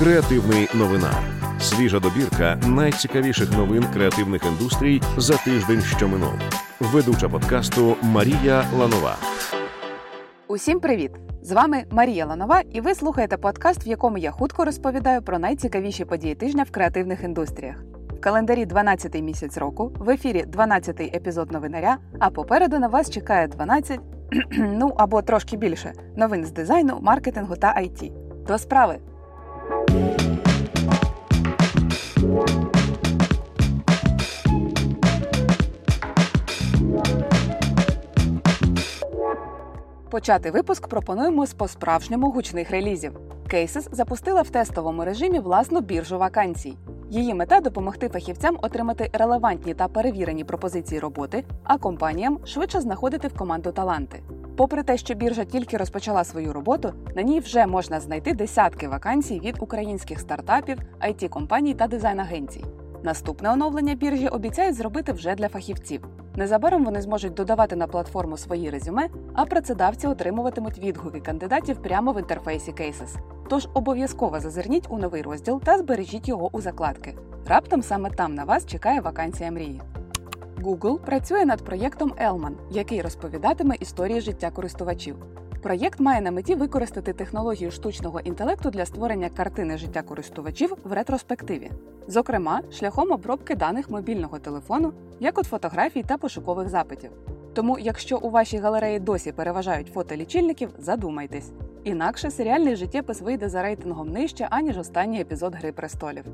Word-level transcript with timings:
Креативний 0.00 0.68
новина. 0.74 1.10
Свіжа 1.60 2.00
добірка 2.00 2.60
найцікавіших 2.66 3.52
новин 3.52 3.84
креативних 3.92 4.42
індустрій 4.46 5.02
за 5.16 5.36
тиждень, 5.36 5.80
що 5.80 6.08
минув. 6.08 6.32
Ведуча 6.80 7.28
подкасту 7.28 7.96
Марія 8.02 8.64
Ланова. 8.78 9.16
Усім 10.48 10.80
привіт! 10.80 11.10
З 11.42 11.52
вами 11.52 11.84
Марія 11.90 12.26
Ланова, 12.26 12.62
і 12.72 12.80
ви 12.80 12.94
слухаєте 12.94 13.36
подкаст, 13.36 13.86
в 13.86 13.88
якому 13.88 14.18
я 14.18 14.30
хутко 14.30 14.64
розповідаю 14.64 15.22
про 15.22 15.38
найцікавіші 15.38 16.04
події 16.04 16.34
тижня 16.34 16.62
в 16.62 16.70
креативних 16.70 17.24
індустріях. 17.24 17.76
В 18.08 18.20
календарі 18.20 18.66
12-й 18.66 19.22
місяць 19.22 19.56
року, 19.56 19.92
в 19.98 20.10
ефірі 20.10 20.44
12-й 20.52 21.16
епізод 21.16 21.52
новинаря, 21.52 21.98
а 22.18 22.30
попереду 22.30 22.78
на 22.78 22.88
вас 22.88 23.10
чекає 23.10 23.48
12, 23.48 24.00
ну 24.58 24.94
або 24.96 25.22
трошки 25.22 25.56
більше 25.56 25.92
новин 26.16 26.44
з 26.44 26.52
дизайну, 26.52 26.98
маркетингу 27.02 27.56
та 27.56 27.66
IT. 27.66 28.12
До 28.46 28.58
справи! 28.58 28.98
Почати 40.10 40.50
випуск 40.50 40.88
пропонуємо 40.88 41.46
з 41.46 41.54
по-справжньому 41.54 42.30
гучних 42.30 42.70
релізів. 42.70 43.12
Cases 43.46 43.88
запустила 43.92 44.42
в 44.42 44.50
тестовому 44.50 45.04
режимі 45.04 45.38
власну 45.38 45.80
біржу 45.80 46.18
вакансій. 46.18 46.76
Її 47.10 47.34
мета 47.34 47.60
допомогти 47.60 48.08
фахівцям 48.08 48.58
отримати 48.62 49.10
релевантні 49.12 49.74
та 49.74 49.88
перевірені 49.88 50.44
пропозиції 50.44 51.00
роботи, 51.00 51.44
а 51.64 51.78
компаніям 51.78 52.38
швидше 52.44 52.80
знаходити 52.80 53.28
в 53.28 53.34
команду 53.34 53.72
таланти. 53.72 54.22
Попри 54.56 54.82
те, 54.82 54.96
що 54.96 55.14
біржа 55.14 55.44
тільки 55.44 55.76
розпочала 55.76 56.24
свою 56.24 56.52
роботу, 56.52 56.92
на 57.16 57.22
ній 57.22 57.40
вже 57.40 57.66
можна 57.66 58.00
знайти 58.00 58.32
десятки 58.32 58.88
вакансій 58.88 59.40
від 59.40 59.56
українських 59.60 60.20
стартапів, 60.20 60.78
it 61.08 61.28
компаній 61.28 61.74
та 61.74 61.86
дизайн-агенцій. 61.86 62.64
Наступне 63.02 63.50
оновлення 63.50 63.94
біржі 63.94 64.28
обіцяють 64.28 64.76
зробити 64.76 65.12
вже 65.12 65.34
для 65.34 65.48
фахівців. 65.48 66.06
Незабаром 66.36 66.84
вони 66.84 67.02
зможуть 67.02 67.34
додавати 67.34 67.76
на 67.76 67.86
платформу 67.86 68.36
свої 68.36 68.70
резюме, 68.70 69.08
а 69.34 69.44
працедавці 69.44 70.06
отримуватимуть 70.06 70.78
відгуки 70.78 71.20
кандидатів 71.20 71.82
прямо 71.82 72.12
в 72.12 72.18
інтерфейсі 72.18 72.70
Cases. 72.72 73.16
Тож 73.48 73.68
обов'язково 73.74 74.40
зазирніть 74.40 74.86
у 74.88 74.98
новий 74.98 75.22
розділ 75.22 75.62
та 75.64 75.78
збережіть 75.78 76.28
його 76.28 76.50
у 76.52 76.60
закладки. 76.60 77.16
Раптом 77.46 77.82
саме 77.82 78.10
там 78.10 78.34
на 78.34 78.44
вас 78.44 78.66
чекає 78.66 79.00
вакансія 79.00 79.50
мрії. 79.50 79.82
Google 80.62 80.98
працює 80.98 81.44
над 81.44 81.64
проєктом 81.64 82.12
Elman, 82.26 82.52
який 82.70 83.02
розповідатиме 83.02 83.76
історії 83.80 84.20
життя 84.20 84.50
користувачів. 84.50 85.16
Проєкт 85.62 86.00
має 86.00 86.20
на 86.20 86.30
меті 86.30 86.54
використати 86.54 87.12
технологію 87.12 87.70
штучного 87.70 88.20
інтелекту 88.20 88.70
для 88.70 88.86
створення 88.86 89.28
картини 89.28 89.78
життя 89.78 90.02
користувачів 90.02 90.76
в 90.84 90.92
ретроспективі, 90.92 91.70
зокрема, 92.08 92.60
шляхом 92.72 93.12
обробки 93.12 93.54
даних 93.54 93.90
мобільного 93.90 94.38
телефону, 94.38 94.92
як 95.20 95.38
от 95.38 95.46
фотографій 95.46 96.02
та 96.02 96.16
пошукових 96.16 96.68
запитів. 96.68 97.10
Тому, 97.54 97.78
якщо 97.78 98.18
у 98.18 98.30
вашій 98.30 98.58
галереї 98.58 98.98
досі 98.98 99.32
переважають 99.32 99.92
фото 99.94 100.16
лічильників, 100.16 100.70
задумайтесь. 100.78 101.52
Інакше 101.84 102.30
серіальний 102.30 102.76
життєпис 102.76 103.20
вийде 103.20 103.48
за 103.48 103.62
рейтингом 103.62 104.08
нижче, 104.08 104.46
аніж 104.50 104.78
останній 104.78 105.20
епізод 105.20 105.54
Гри 105.54 105.72
престолів. 105.72 106.24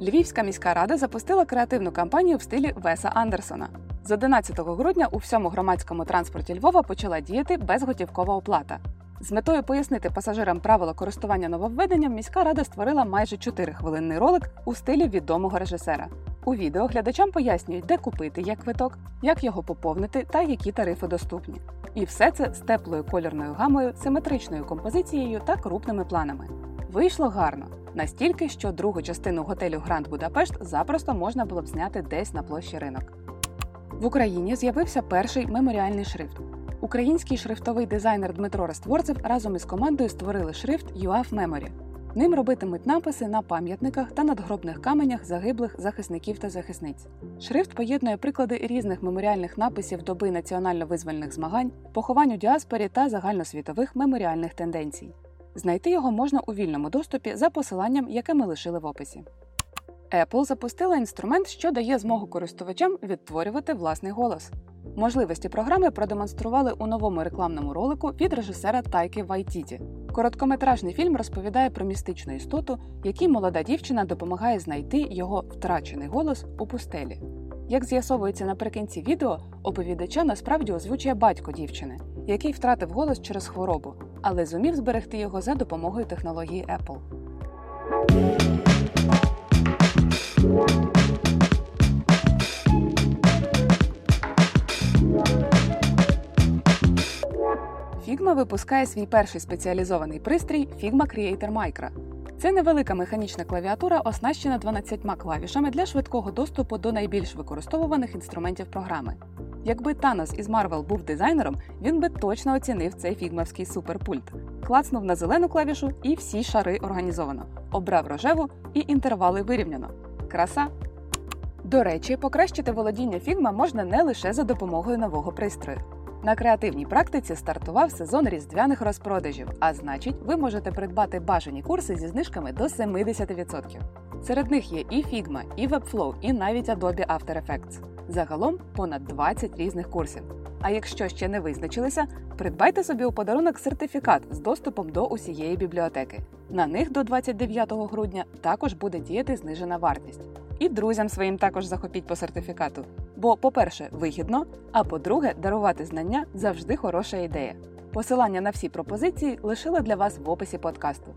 Львівська 0.00 0.42
міська 0.42 0.74
рада 0.74 0.96
запустила 0.96 1.44
креативну 1.44 1.92
кампанію 1.92 2.36
в 2.36 2.42
стилі 2.42 2.72
Веса 2.76 3.08
Андерсона. 3.14 3.68
З 4.04 4.10
11 4.10 4.60
грудня 4.60 5.08
у 5.10 5.18
всьому 5.18 5.48
громадському 5.48 6.04
транспорті 6.04 6.58
Львова 6.58 6.82
почала 6.82 7.20
діяти 7.20 7.56
безготівкова 7.56 8.36
оплата. 8.36 8.78
З 9.20 9.32
метою 9.32 9.62
пояснити 9.62 10.10
пасажирам 10.10 10.60
правила 10.60 10.94
користування 10.94 11.48
нововведенням, 11.48 12.14
міська 12.14 12.44
рада 12.44 12.64
створила 12.64 13.04
майже 13.04 13.36
4-хвилинний 13.36 14.18
ролик 14.18 14.50
у 14.64 14.74
стилі 14.74 15.08
відомого 15.08 15.58
режисера. 15.58 16.08
У 16.44 16.54
відео 16.54 16.86
глядачам 16.86 17.30
пояснюють, 17.30 17.86
де 17.86 17.96
купити 17.96 18.40
як 18.42 18.58
квиток, 18.58 18.98
як 19.22 19.44
його 19.44 19.62
поповнити 19.62 20.26
та 20.30 20.42
які 20.42 20.72
тарифи 20.72 21.06
доступні. 21.06 21.60
І 21.94 22.04
все 22.04 22.30
це 22.30 22.54
з 22.54 22.58
теплою 22.58 23.04
кольорною 23.04 23.52
гамою, 23.52 23.92
симетричною 24.02 24.64
композицією 24.64 25.40
та 25.44 25.56
крупними 25.56 26.04
планами. 26.04 26.48
Вийшло 26.92 27.28
гарно 27.28 27.66
настільки, 27.94 28.48
що 28.48 28.72
другу 28.72 29.02
частину 29.02 29.42
готелю 29.42 29.78
Гранд 29.78 30.08
Будапешт 30.08 30.54
запросто 30.60 31.14
можна 31.14 31.44
було 31.44 31.62
б 31.62 31.66
зняти 31.66 32.02
десь 32.02 32.34
на 32.34 32.42
площі 32.42 32.78
ринок. 32.78 33.21
В 34.02 34.06
Україні 34.06 34.56
з'явився 34.56 35.02
перший 35.02 35.46
меморіальний 35.46 36.04
шрифт. 36.04 36.36
Український 36.80 37.36
шрифтовий 37.36 37.86
дизайнер 37.86 38.34
Дмитро 38.34 38.66
Растворцев 38.66 39.16
разом 39.24 39.56
із 39.56 39.64
командою 39.64 40.08
створили 40.08 40.52
шрифт 40.52 40.86
UAF 40.96 41.30
Memory. 41.30 41.68
Ним 42.14 42.34
робитимуть 42.34 42.86
написи 42.86 43.28
на 43.28 43.42
пам'ятниках 43.42 44.12
та 44.12 44.24
надгробних 44.24 44.82
каменях 44.82 45.24
загиблих 45.24 45.80
захисників 45.80 46.38
та 46.38 46.50
захисниць. 46.50 47.06
Шрифт 47.40 47.74
поєднує 47.74 48.16
приклади 48.16 48.58
різних 48.62 49.02
меморіальних 49.02 49.58
написів 49.58 50.02
доби 50.02 50.30
національно-визвольних 50.30 51.32
змагань, 51.32 51.72
поховань 51.92 52.32
у 52.32 52.36
діаспорі 52.36 52.88
та 52.92 53.08
загальносвітових 53.08 53.96
меморіальних 53.96 54.54
тенденцій. 54.54 55.14
Знайти 55.54 55.90
його 55.90 56.10
можна 56.10 56.40
у 56.46 56.54
вільному 56.54 56.90
доступі 56.90 57.34
за 57.34 57.50
посиланням, 57.50 58.08
яке 58.08 58.34
ми 58.34 58.46
лишили 58.46 58.78
в 58.78 58.86
описі. 58.86 59.24
Apple 60.14 60.44
запустила 60.44 60.96
інструмент, 60.96 61.46
що 61.46 61.70
дає 61.70 61.98
змогу 61.98 62.26
користувачам 62.26 62.98
відтворювати 63.02 63.74
власний 63.74 64.12
голос. 64.12 64.50
Можливості 64.96 65.48
програми 65.48 65.90
продемонстрували 65.90 66.72
у 66.78 66.86
новому 66.86 67.24
рекламному 67.24 67.72
ролику 67.72 68.08
від 68.08 68.32
режисера 68.32 68.82
Тайки 68.82 69.22
Вайтіті. 69.22 69.80
Короткометражний 70.12 70.94
фільм 70.94 71.16
розповідає 71.16 71.70
про 71.70 71.86
містичну 71.86 72.34
істоту, 72.34 72.78
якій 73.04 73.28
молода 73.28 73.62
дівчина 73.62 74.04
допомагає 74.04 74.58
знайти 74.58 74.98
його 75.10 75.44
втрачений 75.50 76.08
голос 76.08 76.44
у 76.58 76.66
пустелі. 76.66 77.20
Як 77.68 77.84
з'ясовується 77.84 78.44
наприкінці 78.44 79.02
відео, 79.02 79.38
оповідача 79.62 80.24
насправді 80.24 80.72
озвучує 80.72 81.14
батько 81.14 81.52
дівчини, 81.52 81.98
який 82.26 82.52
втратив 82.52 82.90
голос 82.90 83.22
через 83.22 83.46
хворобу, 83.46 83.94
але 84.22 84.46
зумів 84.46 84.74
зберегти 84.74 85.18
його 85.18 85.40
за 85.40 85.54
допомогою 85.54 86.06
технології 86.06 86.64
Apple. 86.64 87.21
Figma 98.08 98.34
випускає 98.34 98.86
свій 98.86 99.06
перший 99.06 99.40
спеціалізований 99.40 100.20
пристрій 100.20 100.68
Figma 100.82 100.92
Creator 100.92 101.52
Micro. 101.52 101.88
Це 102.38 102.52
невелика 102.52 102.94
механічна 102.94 103.44
клавіатура, 103.44 104.00
оснащена 104.00 104.58
12 104.58 105.00
клавішами 105.18 105.70
для 105.70 105.86
швидкого 105.86 106.30
доступу 106.30 106.78
до 106.78 106.92
найбільш 106.92 107.34
використовуваних 107.34 108.14
інструментів 108.14 108.66
програми. 108.66 109.16
Якби 109.64 109.94
Танос 109.94 110.34
із 110.38 110.48
Marvel 110.48 110.82
був 110.82 111.02
дизайнером, 111.02 111.56
він 111.82 112.00
би 112.00 112.08
точно 112.08 112.54
оцінив 112.54 112.94
цей 112.94 113.14
фігмовський 113.14 113.66
суперпульт. 113.66 114.32
Клацнув 114.66 115.04
на 115.04 115.14
зелену 115.14 115.48
клавішу 115.48 115.90
і 116.02 116.14
всі 116.14 116.42
шари 116.42 116.78
організовано. 116.82 117.46
Обрав 117.72 118.06
рожеву 118.06 118.48
і 118.74 118.84
інтервали 118.88 119.42
вирівняно. 119.42 119.90
Краса! 120.32 120.66
До 121.64 121.82
речі, 121.82 122.16
покращити 122.16 122.72
володіння 122.72 123.20
фігма 123.20 123.52
можна 123.52 123.84
не 123.84 124.02
лише 124.02 124.32
за 124.32 124.44
допомогою 124.44 124.98
нового 124.98 125.32
пристрою. 125.32 125.80
На 126.22 126.34
креативній 126.34 126.86
практиці 126.86 127.36
стартував 127.36 127.90
сезон 127.90 128.28
різдвяних 128.28 128.82
розпродажів, 128.82 129.48
а 129.60 129.74
значить, 129.74 130.16
ви 130.24 130.36
можете 130.36 130.72
придбати 130.72 131.20
бажані 131.20 131.62
курси 131.62 131.96
зі 131.96 132.08
знижками 132.08 132.52
до 132.52 132.64
70%. 132.64 133.80
Серед 134.22 134.50
них 134.50 134.72
є 134.72 134.80
і 134.80 135.04
Figma, 135.04 135.42
і 135.56 135.68
Webflow, 135.68 136.14
і 136.20 136.32
навіть 136.32 136.68
Adobe 136.68 137.06
After 137.06 137.42
Effects. 137.42 137.80
Загалом 138.08 138.58
понад 138.76 139.04
20 139.04 139.58
різних 139.58 139.90
курсів. 139.90 140.22
А 140.62 140.70
якщо 140.70 141.08
ще 141.08 141.28
не 141.28 141.40
визначилися, 141.40 142.06
придбайте 142.36 142.84
собі 142.84 143.04
у 143.04 143.12
подарунок 143.12 143.58
сертифікат 143.58 144.22
з 144.30 144.38
доступом 144.38 144.88
до 144.88 145.06
усієї 145.06 145.56
бібліотеки. 145.56 146.20
На 146.50 146.66
них 146.66 146.92
до 146.92 147.02
29 147.02 147.72
грудня 147.72 148.24
також 148.40 148.72
буде 148.72 148.98
діяти 148.98 149.36
знижена 149.36 149.76
вартість. 149.76 150.20
І 150.58 150.68
друзям 150.68 151.08
своїм 151.08 151.38
також 151.38 151.64
захопіть 151.64 152.06
по 152.06 152.16
сертифікату. 152.16 152.84
Бо, 153.16 153.36
по-перше, 153.36 153.88
вигідно, 153.90 154.46
а 154.72 154.84
по-друге, 154.84 155.34
дарувати 155.42 155.84
знання 155.84 156.24
завжди 156.34 156.76
хороша 156.76 157.16
ідея. 157.16 157.54
Посилання 157.92 158.40
на 158.40 158.50
всі 158.50 158.68
пропозиції 158.68 159.38
лишила 159.42 159.80
для 159.80 159.96
вас 159.96 160.18
в 160.18 160.30
описі 160.30 160.58
подкасту. 160.58 161.14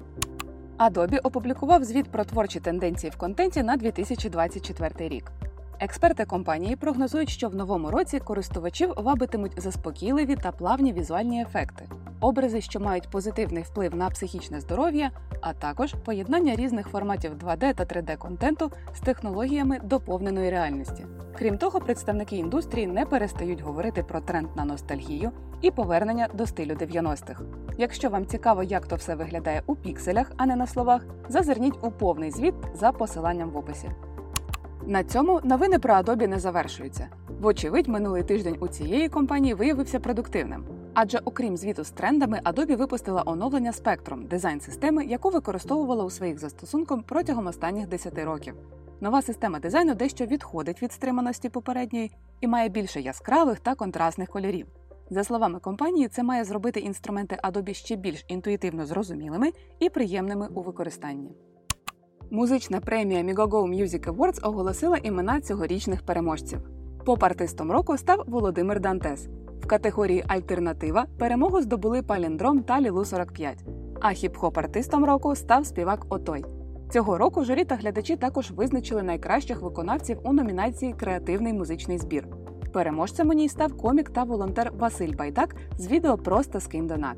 Adobe 0.77 1.19
опублікував 1.23 1.83
звіт 1.83 2.11
про 2.11 2.25
творчі 2.25 2.59
тенденції 2.59 3.11
в 3.11 3.17
контенті 3.17 3.63
на 3.63 3.77
2024 3.77 5.09
рік. 5.09 5.31
Експерти 5.79 6.25
компанії 6.25 6.75
прогнозують, 6.75 7.29
що 7.29 7.49
в 7.49 7.55
новому 7.55 7.91
році 7.91 8.19
користувачів 8.19 8.93
вабитимуть 8.97 9.61
заспокійливі 9.61 10.35
та 10.35 10.51
плавні 10.51 10.93
візуальні 10.93 11.41
ефекти. 11.41 11.85
образи, 12.21 12.61
що 12.61 12.79
мають 12.79 13.09
позитивний 13.09 13.63
вплив 13.63 13.95
на 13.95 14.09
психічне 14.09 14.59
здоров'я, 14.59 15.11
а 15.41 15.53
також 15.53 15.93
поєднання 16.05 16.55
різних 16.55 16.87
форматів 16.87 17.31
2D 17.33 17.73
та 17.73 17.83
3D 17.83 18.17
контенту 18.17 18.71
з 18.93 18.99
технологіями 18.99 19.79
доповненої 19.83 20.49
реальності. 20.49 21.05
Крім 21.37 21.57
того, 21.57 21.79
представники 21.79 22.35
індустрії 22.35 22.87
не 22.87 23.05
перестають 23.05 23.61
говорити 23.61 24.03
про 24.03 24.21
тренд 24.21 24.47
на 24.55 24.65
ностальгію 24.65 25.31
і 25.61 25.71
повернення 25.71 26.27
до 26.33 26.47
стилю 26.47 26.73
90-х. 26.73 27.43
Якщо 27.77 28.09
вам 28.09 28.25
цікаво, 28.25 28.63
як 28.63 28.87
то 28.87 28.95
все 28.95 29.15
виглядає 29.15 29.63
у 29.65 29.75
пікселях, 29.75 30.31
а 30.37 30.45
не 30.45 30.55
на 30.55 30.67
словах, 30.67 31.05
зазирніть 31.29 31.79
у 31.81 31.91
повний 31.91 32.31
звіт 32.31 32.55
за 32.73 32.91
посиланням 32.91 33.49
в 33.49 33.57
описі. 33.57 33.89
На 34.83 35.03
цьому 35.03 35.41
новини 35.43 35.79
про 35.79 35.93
Adobe 35.93 36.27
не 36.27 36.39
завершуються. 36.39 37.07
Вочевидь, 37.41 37.87
минулий 37.87 38.23
тиждень 38.23 38.57
у 38.59 38.67
цієї 38.67 39.09
компанії 39.09 39.53
виявився 39.53 39.99
продуктивним. 39.99 40.63
Адже, 40.93 41.19
окрім 41.25 41.57
звіту 41.57 41.83
з 41.83 41.91
трендами, 41.91 42.41
Adobe 42.45 42.75
випустила 42.75 43.23
оновлення 43.25 43.71
Spectrum– 43.71 44.27
дизайн-системи, 44.29 45.05
яку 45.05 45.29
використовувала 45.29 46.03
у 46.03 46.09
своїх 46.09 46.39
застосунках 46.39 47.03
протягом 47.03 47.47
останніх 47.47 47.87
10 47.87 48.19
років. 48.19 48.55
Нова 49.01 49.21
система 49.21 49.59
дизайну 49.59 49.95
дещо 49.95 50.25
відходить 50.25 50.81
від 50.81 50.91
стриманості 50.91 51.49
попередньої 51.49 52.11
і 52.41 52.47
має 52.47 52.69
більше 52.69 53.01
яскравих 53.01 53.59
та 53.59 53.75
контрастних 53.75 54.29
кольорів. 54.29 54.67
За 55.09 55.23
словами 55.23 55.59
компанії, 55.59 56.07
це 56.07 56.23
має 56.23 56.43
зробити 56.43 56.79
інструменти 56.79 57.37
Adobe 57.43 57.73
ще 57.73 57.95
більш 57.95 58.25
інтуїтивно 58.27 58.85
зрозумілими 58.85 59.51
і 59.79 59.89
приємними 59.89 60.47
у 60.53 60.61
використанні. 60.61 61.31
Музична 62.31 62.79
премія 62.79 63.23
Migogo 63.23 63.81
Music 63.81 64.13
Awards 64.13 64.47
оголосила 64.47 64.97
імена 64.97 65.41
цьогорічних 65.41 66.01
переможців. 66.01 66.59
Поп-артистом 67.05 67.71
року 67.71 67.97
став 67.97 68.23
Володимир 68.27 68.79
Дантес. 68.79 69.27
В 69.61 69.67
категорії 69.67 70.23
Альтернатива 70.27 71.05
перемогу 71.17 71.61
здобули 71.61 72.01
Паліндром 72.01 72.63
та 72.63 72.81
Лілу 72.81 73.05
45. 73.05 73.65
А 74.01 74.09
хіп-хоп 74.09 74.59
артистом 74.59 75.05
року 75.05 75.35
став 75.35 75.65
співак 75.65 76.05
Отой. 76.09 76.45
Цього 76.89 77.17
року 77.17 77.43
журі 77.43 77.65
та 77.65 77.75
глядачі 77.75 78.15
також 78.15 78.51
визначили 78.51 79.03
найкращих 79.03 79.61
виконавців 79.61 80.17
у 80.23 80.33
номінації 80.33 80.93
Креативний 80.93 81.53
музичний 81.53 81.97
збір. 81.97 82.27
Переможцем 82.73 83.29
у 83.29 83.33
ній 83.33 83.49
став 83.49 83.77
комік 83.77 84.09
та 84.09 84.23
волонтер 84.23 84.71
Василь 84.79 85.15
Байдак 85.15 85.55
з 85.77 85.87
відео 85.87 86.17
Просто 86.17 86.59
скинь 86.59 86.87
донат. 86.87 87.17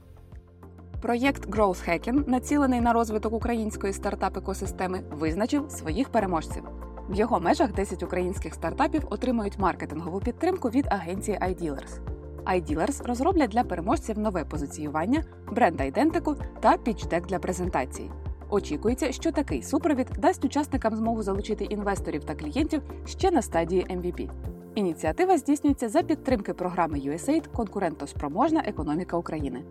Проєкт 1.01 1.47
Growth 1.47 1.89
Hacking, 1.89 2.29
націлений 2.29 2.81
на 2.81 2.93
розвиток 2.93 3.33
української 3.33 3.93
стартап-екосистеми, 3.93 5.01
визначив 5.11 5.65
своїх 5.69 6.09
переможців. 6.09 6.63
В 7.09 7.15
його 7.15 7.39
межах 7.39 7.73
10 7.73 8.03
українських 8.03 8.53
стартапів 8.53 9.07
отримають 9.09 9.59
маркетингову 9.59 10.19
підтримку 10.19 10.69
від 10.69 10.87
агенції 10.89 11.37
iDealers. 11.41 11.99
iDealers 12.45 13.07
розроблять 13.07 13.49
для 13.49 13.63
переможців 13.63 14.19
нове 14.19 14.45
позиціювання, 14.45 15.23
бренд-айдентику 15.51 16.35
та 16.59 16.77
пічдек 16.77 17.27
для 17.27 17.39
презентації. 17.39 18.11
Очікується, 18.49 19.11
що 19.11 19.31
такий 19.31 19.63
супровід 19.63 20.07
дасть 20.17 20.45
учасникам 20.45 20.95
змогу 20.95 21.23
залучити 21.23 21.63
інвесторів 21.63 22.23
та 22.23 22.35
клієнтів 22.35 22.81
ще 23.05 23.31
на 23.31 23.41
стадії 23.41 23.85
MVP. 23.89 24.29
Ініціатива 24.75 25.37
здійснюється 25.37 25.89
за 25.89 26.03
підтримки 26.03 26.53
програми 26.53 26.97
USAID 26.97 27.47
Конкурентоспроможна 27.47 28.63
економіка 28.65 29.17
України. 29.17 29.63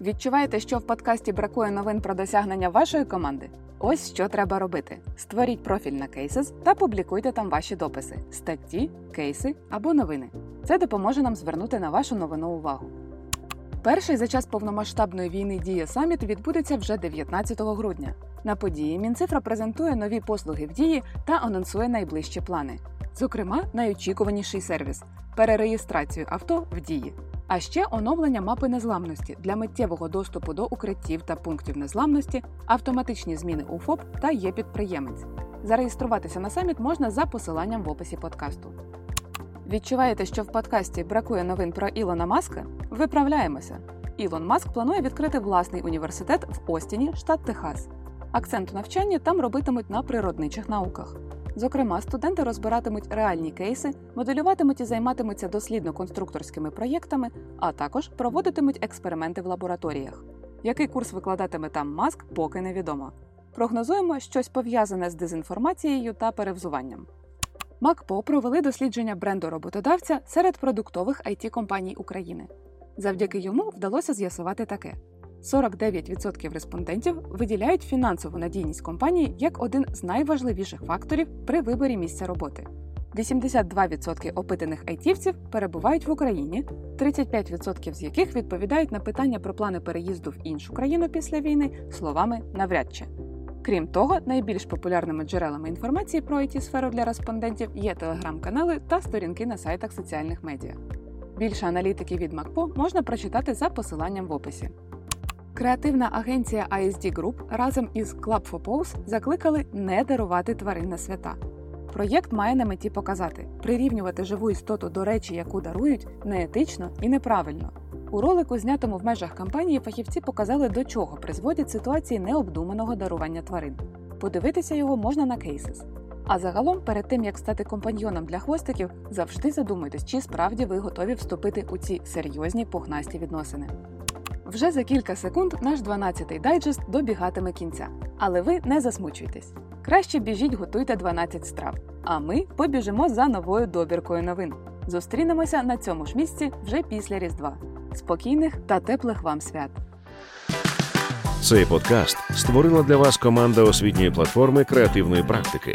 Відчуваєте, 0.00 0.60
що 0.60 0.78
в 0.78 0.82
подкасті 0.82 1.32
бракує 1.32 1.70
новин 1.70 2.00
про 2.00 2.14
досягнення 2.14 2.68
вашої 2.68 3.04
команди? 3.04 3.50
Ось 3.78 4.10
що 4.10 4.28
треба 4.28 4.58
робити: 4.58 4.98
створіть 5.16 5.62
профіль 5.62 5.92
на 5.92 6.06
Cases 6.06 6.52
та 6.62 6.74
публікуйте 6.74 7.32
там 7.32 7.50
ваші 7.50 7.76
дописи, 7.76 8.16
статті, 8.30 8.90
кейси 9.12 9.54
або 9.70 9.94
новини. 9.94 10.30
Це 10.64 10.78
допоможе 10.78 11.22
нам 11.22 11.36
звернути 11.36 11.80
на 11.80 11.90
вашу 11.90 12.16
новину 12.16 12.50
увагу. 12.50 12.86
Перший 13.82 14.16
за 14.16 14.26
час 14.26 14.46
повномасштабної 14.46 15.30
війни 15.30 15.58
Дія 15.58 15.86
Саміт 15.86 16.22
відбудеться 16.22 16.76
вже 16.76 16.96
19 16.96 17.60
грудня. 17.60 18.14
На 18.44 18.56
події 18.56 18.98
Мінцифра 18.98 19.40
презентує 19.40 19.96
нові 19.96 20.20
послуги 20.20 20.66
в 20.66 20.72
дії 20.72 21.02
та 21.26 21.32
анонсує 21.32 21.88
найближчі 21.88 22.40
плани. 22.40 22.78
Зокрема, 23.14 23.64
найочікуваніший 23.72 24.60
сервіс 24.60 25.02
перереєстрацію 25.36 26.26
авто 26.28 26.66
в 26.72 26.80
дії. 26.80 27.12
А 27.52 27.60
ще 27.60 27.84
оновлення 27.90 28.40
мапи 28.40 28.68
незламності 28.68 29.36
для 29.40 29.56
миттєвого 29.56 30.08
доступу 30.08 30.54
до 30.54 30.64
укриттів 30.64 31.22
та 31.22 31.36
пунктів 31.36 31.76
незламності, 31.76 32.42
автоматичні 32.66 33.36
зміни 33.36 33.64
у 33.68 33.78
ФОП 33.78 34.00
та 34.20 34.30
є 34.30 34.52
підприємець. 34.52 35.24
Зареєструватися 35.64 36.40
на 36.40 36.50
саміт 36.50 36.80
можна 36.80 37.10
за 37.10 37.26
посиланням 37.26 37.82
в 37.82 37.88
описі 37.88 38.16
подкасту. 38.16 38.72
Відчуваєте, 39.66 40.26
що 40.26 40.42
в 40.42 40.46
подкасті 40.46 41.04
бракує 41.04 41.44
новин 41.44 41.72
про 41.72 41.88
Ілона 41.88 42.26
Маска? 42.26 42.66
Виправляємося. 42.90 43.78
Ілон 44.16 44.46
Маск 44.46 44.72
планує 44.72 45.00
відкрити 45.00 45.38
власний 45.38 45.82
університет 45.82 46.44
в 46.44 46.70
Остіні, 46.72 47.12
штат 47.14 47.44
Техас. 47.44 47.88
Акцент 48.32 48.70
у 48.72 48.74
навчанні 48.74 49.18
там 49.18 49.40
робитимуть 49.40 49.90
на 49.90 50.02
природничих 50.02 50.68
науках. 50.68 51.16
Зокрема, 51.56 52.00
студенти 52.00 52.42
розбиратимуть 52.42 53.06
реальні 53.10 53.50
кейси, 53.50 53.90
моделюватимуть 54.14 54.80
і 54.80 54.84
займатимуться 54.84 55.48
дослідно-конструкторськими 55.48 56.70
проєктами, 56.70 57.28
а 57.58 57.72
також 57.72 58.08
проводитимуть 58.08 58.78
експерименти 58.84 59.42
в 59.42 59.46
лабораторіях. 59.46 60.24
Який 60.62 60.86
курс 60.86 61.12
викладатиме 61.12 61.68
там 61.68 61.94
маск, 61.94 62.24
поки 62.34 62.60
невідомо. 62.60 63.12
Прогнозуємо 63.54 64.20
щось 64.20 64.48
пов'язане 64.48 65.10
з 65.10 65.14
дезінформацією 65.14 66.14
та 66.14 66.32
перевзуванням. 66.32 67.06
МакПо 67.80 68.22
провели 68.22 68.60
дослідження 68.60 69.14
бренду 69.14 69.50
роботодавця 69.50 70.20
серед 70.26 70.58
продуктових 70.58 71.22
it 71.26 71.48
компаній 71.48 71.94
України. 71.94 72.46
Завдяки 72.96 73.38
йому 73.38 73.62
вдалося 73.62 74.14
з'ясувати 74.14 74.66
таке: 74.66 74.94
49% 75.42 76.52
респондентів 76.52 77.16
виділяють 77.30 77.82
фінансову 77.82 78.38
надійність 78.38 78.80
компанії 78.80 79.34
як 79.38 79.62
один 79.62 79.84
з 79.92 80.02
найважливіших 80.02 80.80
факторів 80.80 81.28
при 81.46 81.60
виборі 81.60 81.96
місця 81.96 82.26
роботи. 82.26 82.66
82% 83.14 84.32
опитаних 84.34 84.84
айтівців 84.86 85.34
перебувають 85.50 86.06
в 86.06 86.10
Україні, 86.10 86.64
35% 86.98 87.94
з 87.94 88.02
яких 88.02 88.36
відповідають 88.36 88.92
на 88.92 89.00
питання 89.00 89.38
про 89.38 89.54
плани 89.54 89.80
переїзду 89.80 90.30
в 90.30 90.36
іншу 90.44 90.72
країну 90.72 91.08
після 91.08 91.40
війни 91.40 91.70
словами 91.90 92.40
навряд 92.54 92.94
чи. 92.94 93.04
Крім 93.62 93.86
того, 93.86 94.18
найбільш 94.26 94.64
популярними 94.64 95.24
джерелами 95.24 95.68
інформації 95.68 96.20
про 96.20 96.38
it 96.38 96.60
сферу 96.60 96.90
для 96.90 97.04
респондентів 97.04 97.70
є 97.74 97.94
телеграм-канали 97.94 98.80
та 98.88 99.00
сторінки 99.00 99.46
на 99.46 99.56
сайтах 99.56 99.92
соціальних 99.92 100.44
медіа. 100.44 100.74
Більше 101.38 101.66
аналітики 101.66 102.16
від 102.16 102.32
МакПо 102.32 102.70
можна 102.76 103.02
прочитати 103.02 103.54
за 103.54 103.68
посиланням 103.68 104.26
в 104.26 104.32
описі. 104.32 104.70
Креативна 105.60 106.08
агенція 106.12 106.66
ISD 106.70 107.14
Group 107.14 107.34
разом 107.50 107.88
із 107.94 108.14
Club 108.14 108.50
for 108.50 108.62
Pose 108.62 108.94
закликали 109.06 109.64
не 109.72 110.04
дарувати 110.04 110.54
тварин 110.54 110.88
на 110.88 110.98
свята. 110.98 111.34
Проєкт 111.92 112.32
має 112.32 112.54
на 112.54 112.64
меті 112.64 112.90
показати, 112.90 113.46
прирівнювати 113.62 114.24
живу 114.24 114.50
істоту 114.50 114.88
до 114.88 115.04
речі, 115.04 115.34
яку 115.34 115.60
дарують, 115.60 116.08
неетично 116.24 116.90
і 117.00 117.08
неправильно. 117.08 117.70
У 118.10 118.20
ролику, 118.20 118.58
знятому 118.58 118.96
в 118.96 119.04
межах 119.04 119.34
кампанії, 119.34 119.80
фахівці 119.84 120.20
показали, 120.20 120.68
до 120.68 120.84
чого 120.84 121.16
призводять 121.16 121.70
ситуації 121.70 122.20
необдуманого 122.20 122.94
дарування 122.94 123.42
тварин. 123.42 123.76
Подивитися 124.20 124.74
його 124.74 124.96
можна 124.96 125.26
на 125.26 125.36
Cases. 125.36 125.84
А 126.26 126.38
загалом, 126.38 126.80
перед 126.80 127.08
тим 127.08 127.24
як 127.24 127.38
стати 127.38 127.64
компаньйоном 127.64 128.26
для 128.26 128.38
хвостиків, 128.38 128.90
завжди 129.10 129.50
задумуйтесь, 129.50 130.04
чи 130.04 130.20
справді 130.20 130.64
ви 130.64 130.78
готові 130.78 131.14
вступити 131.14 131.66
у 131.70 131.78
ці 131.78 132.00
серйозні 132.04 132.64
пухнасті 132.64 133.18
відносини. 133.18 133.66
Вже 134.52 134.70
за 134.70 134.84
кілька 134.84 135.16
секунд 135.16 135.54
наш 135.60 135.80
12-й 135.80 136.38
дайджест 136.38 136.80
добігатиме 136.88 137.52
кінця. 137.52 137.88
Але 138.18 138.40
ви 138.40 138.60
не 138.64 138.80
засмучуйтесь. 138.80 139.52
Краще 139.82 140.18
біжіть, 140.18 140.54
готуйте 140.54 140.96
12 140.96 141.46
страв. 141.46 141.74
А 142.04 142.18
ми 142.18 142.44
побіжимо 142.56 143.08
за 143.08 143.28
новою 143.28 143.66
добіркою 143.66 144.22
новин. 144.22 144.54
Зустрінемося 144.86 145.62
на 145.62 145.76
цьому 145.76 146.06
ж 146.06 146.12
місці 146.16 146.52
вже 146.64 146.82
після 146.82 147.18
Різдва. 147.18 147.56
Спокійних 147.94 148.54
та 148.66 148.80
теплих 148.80 149.22
вам 149.22 149.40
свят! 149.40 149.70
Цей 151.42 151.64
подкаст 151.64 152.18
створила 152.34 152.82
для 152.82 152.96
вас 152.96 153.16
команда 153.16 153.62
освітньої 153.62 154.10
платформи 154.10 154.64
креативної 154.64 155.22
практики. 155.22 155.74